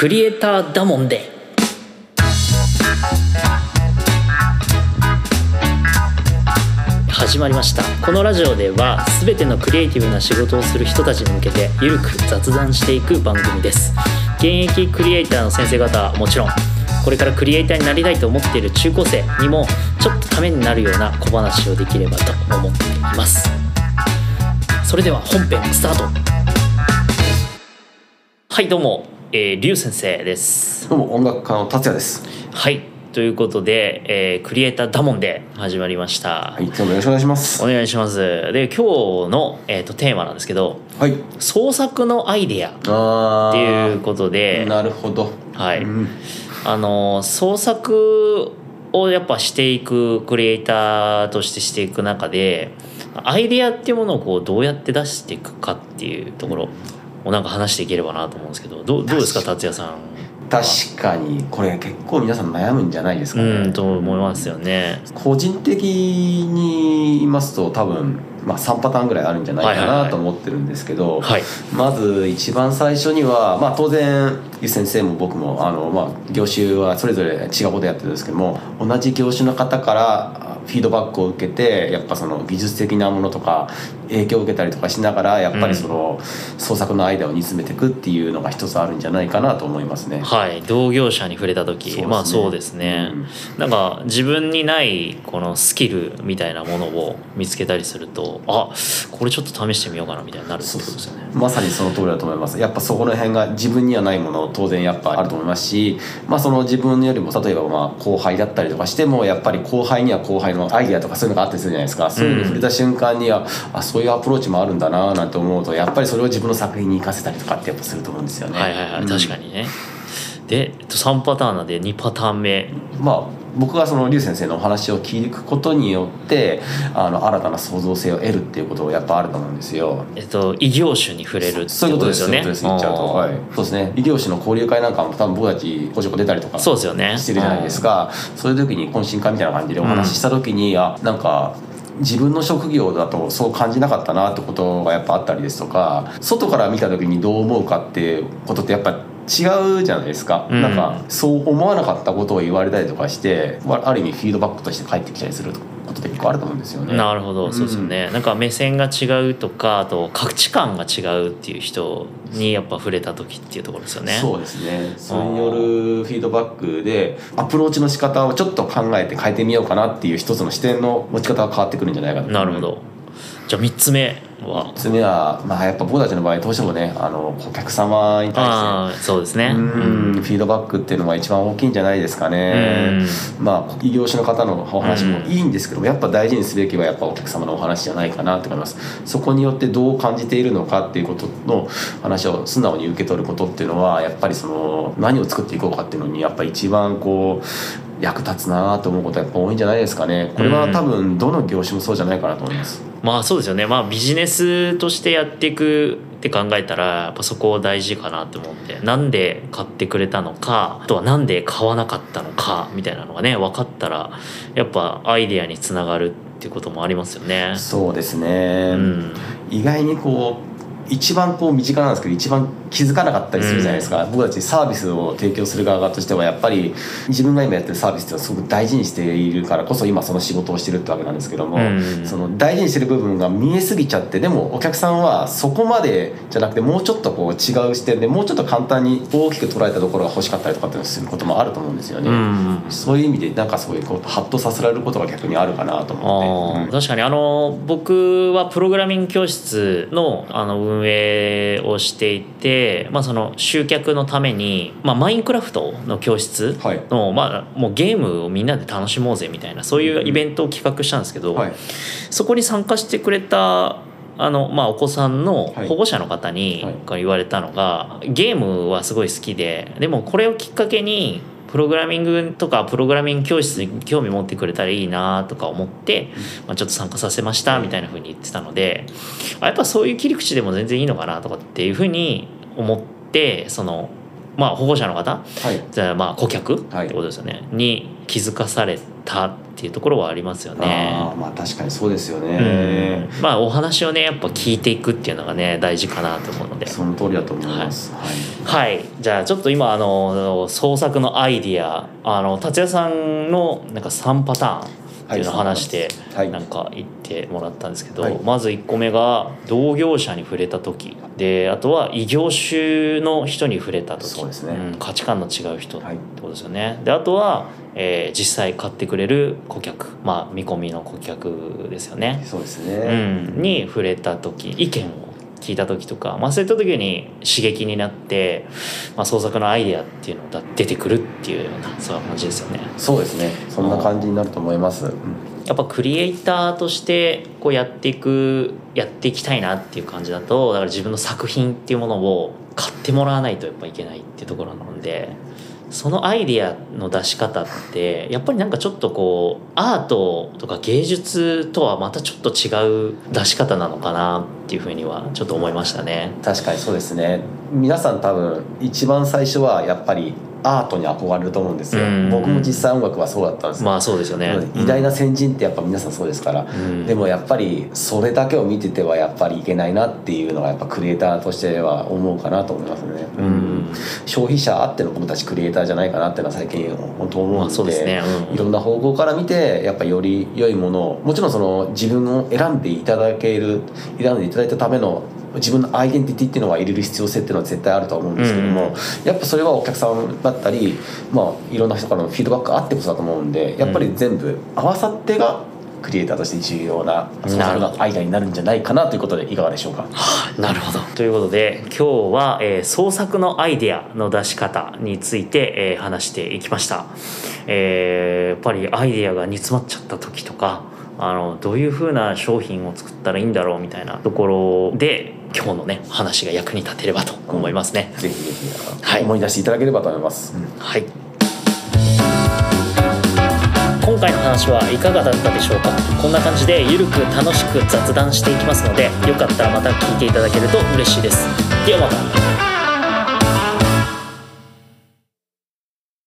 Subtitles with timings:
[0.00, 1.28] クリエイターだもんで。
[7.08, 7.82] 始まりました。
[8.06, 13.92] このラジオでは全てのクリエイティブな仕事をする人たちに向けてゆるく雑談していく番組です。
[14.36, 16.48] 現役クリエイターの先生方はもちろん
[17.04, 19.66] これからクリエイターになりたいと思っている中高生にも
[20.00, 23.50] ちょっとためになるような小話をできればと思っています。
[24.84, 26.04] それでは本編スタート。
[28.48, 30.88] はいどうも、えー、リュウ先生です。
[30.88, 32.22] どうも音楽家の達也です。
[32.50, 32.80] はい。
[33.12, 37.62] ということで、えークリエイターダモンで始まりました、はい、今日もよろしくお願いします。
[37.62, 38.16] お願いします。
[38.54, 41.12] で今日の、えー、とテーマなんですけどはい。
[41.38, 42.70] 創作のアイデア。
[42.70, 44.64] っあていうことで。
[44.66, 45.30] なるほど。
[45.52, 45.82] はい。
[45.82, 46.08] うん。
[46.64, 48.52] あの創作
[48.94, 52.70] をやっぱしていくクリエイターとしてしていく中で
[53.24, 56.68] アイデアっていうものをこうどうやって出していくかっていうところ
[57.24, 59.96] をなんか話していければなと思うんですけどどうどうですか達也さん
[60.48, 63.50] 確かにこれ結構皆さん悩むんじゃないですかね。
[63.50, 65.02] うんと思いますよね。
[65.14, 71.42] 個人的に言いますと多分まあ3パターンぐらいあるんじゃないかないと思ってるんですけど、はい。
[71.74, 83.68] まず一番最初には、まあ、当然ゆ先生も僕もあの、まあ、業種はそれぞれ違うことやってるんですけども同じ業種の方からフィードバックを受けてやっぱその技術的なものとか
[84.08, 86.20] 影響を受けたりとかしながらやっぱりその
[86.58, 90.20] 創作のアイデアを煮詰めていくっていうのが一つあるんじゃないかなと思いますね。
[90.20, 90.62] はい。
[90.62, 92.06] 同業者に触れた時ね。
[92.06, 93.12] まあそうですね、
[93.56, 98.70] なんか自分にないこのスキルみたいなものを見つけたりするとあ
[99.10, 101.30] これちょっと試してみようかなみたいになるってことですよね。
[101.32, 102.58] まさにその通りだと思います。
[102.58, 112.10] やっぱそこら辺が自分にはないもの当然やっぱあると思いますし、まあ、その自分よりも例えばまあ後輩だったりとかしてもやっぱり後輩には後輩のアイデアとかそういうのがあったりするじゃないですか。
[112.10, 118.60] そういうのに触れた瞬間には、あそういうアプローチもあるんだななんて思うとやっぱりそれを自分の作品に生かせたりとかってやっぱすると思うんですよね。
[118.60, 119.08] はいはいはいうん。
[119.08, 119.66] 確かにね、
[120.46, 122.68] でえっと3パターンなんで2パターン目。
[123.00, 126.60] まあ僕がその劉先生のお話を聞くことによって
[126.94, 130.04] あの新たな創造性を得るっていうことをやっぱあると思うんですよ。
[130.16, 132.42] えっと異業種に触れるそういうことですよね。
[132.42, 133.92] そうですね。
[133.96, 137.16] 異業種の交流会なんかも多分僕たちこちょこ出たりとかそうですよね。
[137.18, 141.56] してるじゃないですか、そういう時に懇親会みたいな感じでお話しした時に、あなんか
[142.00, 150.62] 自分の職業だとそう感じなかったなってことがやっぱあったりですとか外から見た時にどう思うかっていうことってやっぱ違うじゃないですか、うん。
[150.62, 156.96] なんかそう思わなかったことを言われたりとかしてわある意味フィードバックとして返ってきたりすることって結構あると思うんですよね。
[156.96, 157.52] なるほど。
[157.52, 164.12] そうですよね、なんか目線が違うとかあと価値観が違うっていう人にやっぱ触れた時っていうところですよね。
[164.20, 164.94] そうですね。
[164.96, 172.82] それによるフィードバックでアプローチの仕方をちょっと考えて変えてみようかなっていう一つの視点の持ち方が変わってくるんじゃないかとなるほど
[173.48, 183.02] じゃあ3つ目は？3つ目は、まあ、やっぱ僕たちの場合どうしてもねあのお客様に対してそうですねうんフィードバックっていうのが一番大きいんじゃないですかね。
[183.40, 188.76] まあ異業種の方のお話もいいんですけども、やっぱ大事にすべきはやっぱお客様のお話じゃないかなと思います。
[189.06, 191.68] そこによってどう感じているのかっていうことの
[192.02, 200.32] 話を素直に受け取ることっていうのはやっぱりその何を作っていこうかっていうのにやっぱ一番こう役立つなと思うことはやっぱ多いんじゃないですかね。
[200.36, 202.87] これは多分どの業種もそうじゃないかなと思います。
[203.02, 214.10] まあそうですよねまあビジネスとしてやっていくって考えたらやっぱそこ大事かなって思うんでなんで買ってくれたのかあとはなんで買わなかったのかみたいなのがね分かったら
[214.54, 217.54] やっぱアイデアにつながるっていうこともありますよね。
[217.56, 218.72] そうですね。
[218.74, 219.14] うん
[219.50, 220.47] 意外にこう
[220.90, 226.74] 一番こう身近なんですけど一番気づかなかったりするじゃないですか、僕たちサービスを提供する側としてはやっぱり
[227.08, 242.10] 自分が今やってるサービスってすごく大事にしているからこそ今その仕事をしてるってわけなんですけども、うんその大事にしてる部分が見えすぎちゃってでもお客さんはそこまでじゃなくてもうちょっとこう違う視点でもうちょっと簡単に大きく捉えたところが欲しかったりとかっていうのをすることもあると思うんですよね。
[242.10, 246.72] うんそういう意味でなんかそういうこうハッとさせられることが逆にあるかなと思って。
[246.72, 256.82] 確かにあの僕はプログラミング教室のあの運営をしていて、まあ、その集客のために、まあ、マインクラフトの教室はい。
[256.90, 261.52] の、まあ、もうゲームをみんなで楽しもうぜみたいなそういうイベントを企画したんですけど、はい。
[262.10, 263.82] そこに参加してくれた
[264.20, 265.68] あの、まあ、お子さんのはい。
[265.68, 276.10] 保護者の方に言われたのが、ゲームはすごい好きででもこれをきっかけにプログラミングとかプログラミング教室に興味持ってくれたらいいなとか思って、
[276.46, 278.86] まあ、ちょっと参加させましたみたいな風に言ってたので
[279.40, 282.80] あやっぱそういう切り口でも全然いいのかなとかっていう風に思っ
[283.12, 283.90] てその
[284.38, 285.64] まあ保護者の方はい。
[285.72, 290.92] じゃあまあ顧客ってはいことですよね、に気づかされたっていうところはありますよね。
[290.94, 292.28] ああまあ確かにそうですようん。
[292.28, 296.68] ね、まあお話をねやっぱ聞いていくっていうのがね大事かなと思うので。
[296.68, 297.92] その通りだと思います。
[298.44, 304.66] はい、はい、じゃあちょっと今あの創作のアイディアあの達也さんのなんか3パターンっ
[305.08, 306.30] ていうのをはい話してはい。
[306.30, 306.97] なんか言って
[307.30, 308.18] もらったんですけど、はい。
[308.22, 310.96] まず1個目が同業者に触れた時。
[311.16, 314.08] であとは異業種の人に触れた時。
[314.08, 314.52] そうですね。
[314.52, 316.80] ん価値観の違う人ってはいことですよね。
[316.84, 319.86] であとは、えー実際買ってくれる顧客。
[320.04, 322.22] まあ見込みの顧客ですよね。
[322.24, 324.50] そうですうね、ん、に触れた時。
[324.50, 325.07] 意見を
[325.40, 328.46] 聞いた時とか、まあ、そういった時に刺激になって、
[328.96, 332.60] まあ、創作のアイデアっていうのが出てくるっていうようなそういう感じですよね。
[332.76, 333.30] そうですね。
[333.48, 334.92] そんな感じになると思います、うん。
[335.46, 345.08] やっぱクリエイターとしてこうやっていくやっていきたいなっていう感じだとだから自分の作品っていうものを買ってもらわないとやっぱいけないっていうところなので
[345.70, 356.12] そのアイディアの出し方ってやっぱりなんかちょっとこうアートとか芸術とはまたちょっと違う出し方なのかなっていうふうにはちょっと思いましたね。
[356.22, 357.20] 確かにそうですね。
[357.52, 361.82] 皆さん多分一番最初はやっぱりアートに憧れると思うんですよ。
[361.82, 364.38] うん僕も実際音楽はそうだったんですよ、まあそうですよね。
[364.54, 366.86] 偉大な先人ってやっぱ皆さんそうですから、うん。
[366.86, 373.47] でもやっぱりそれだけを見ててはやっぱりいけないなっていうのがやっぱクリエイターとしては思うかなと思いますね、うん
[374.06, 378.34] 消費者あっての僕たちクリエイターじゃないかなっていうのは最近本当思うんで,、ねうん。
[378.34, 383.62] いろんな方向から見てやっぱより良いものをもちろんその自分を選んでいただける
[384.00, 385.02] 選んでいただいたための
[385.34, 388.74] 自分のアイデンティティっていうのは入れる必要性っていうのは絶対あるとは思うんですけども、うん。
[389.04, 390.78] やっぱそれはお客さんだったり、
[391.12, 395.44] まあ、いろんな人からのフィードバックがあってこそだと思うんでやっぱり全部合わさってが
[395.82, 399.86] クリエイターとして重要な創作のアイデアになるんじゃないかなということでいかがでしょうか？
[400.38, 400.80] なるほど。
[400.94, 406.86] ということで今日は、えー創作のアイデアの出し方について、えー話していきました、
[407.46, 410.62] えーやっぱりアイデアが煮詰まっちゃった時とか
[410.98, 414.26] あのどういう風な商品を作ったらいいんだろうみたいなとこ
[414.72, 417.92] ろで今日のね話が役に立てればと思いますね。
[417.98, 420.34] ぜひぜひはい思い出していただければと思います。
[420.58, 420.84] はい
[423.98, 425.70] 今回の話はいかがだったでしょうか？
[426.00, 431.26] こんな感じでゆるく楽しく雑談していきますのでよかったらまた聞いていただけると嬉しいです。
[431.66, 432.47] ではまた。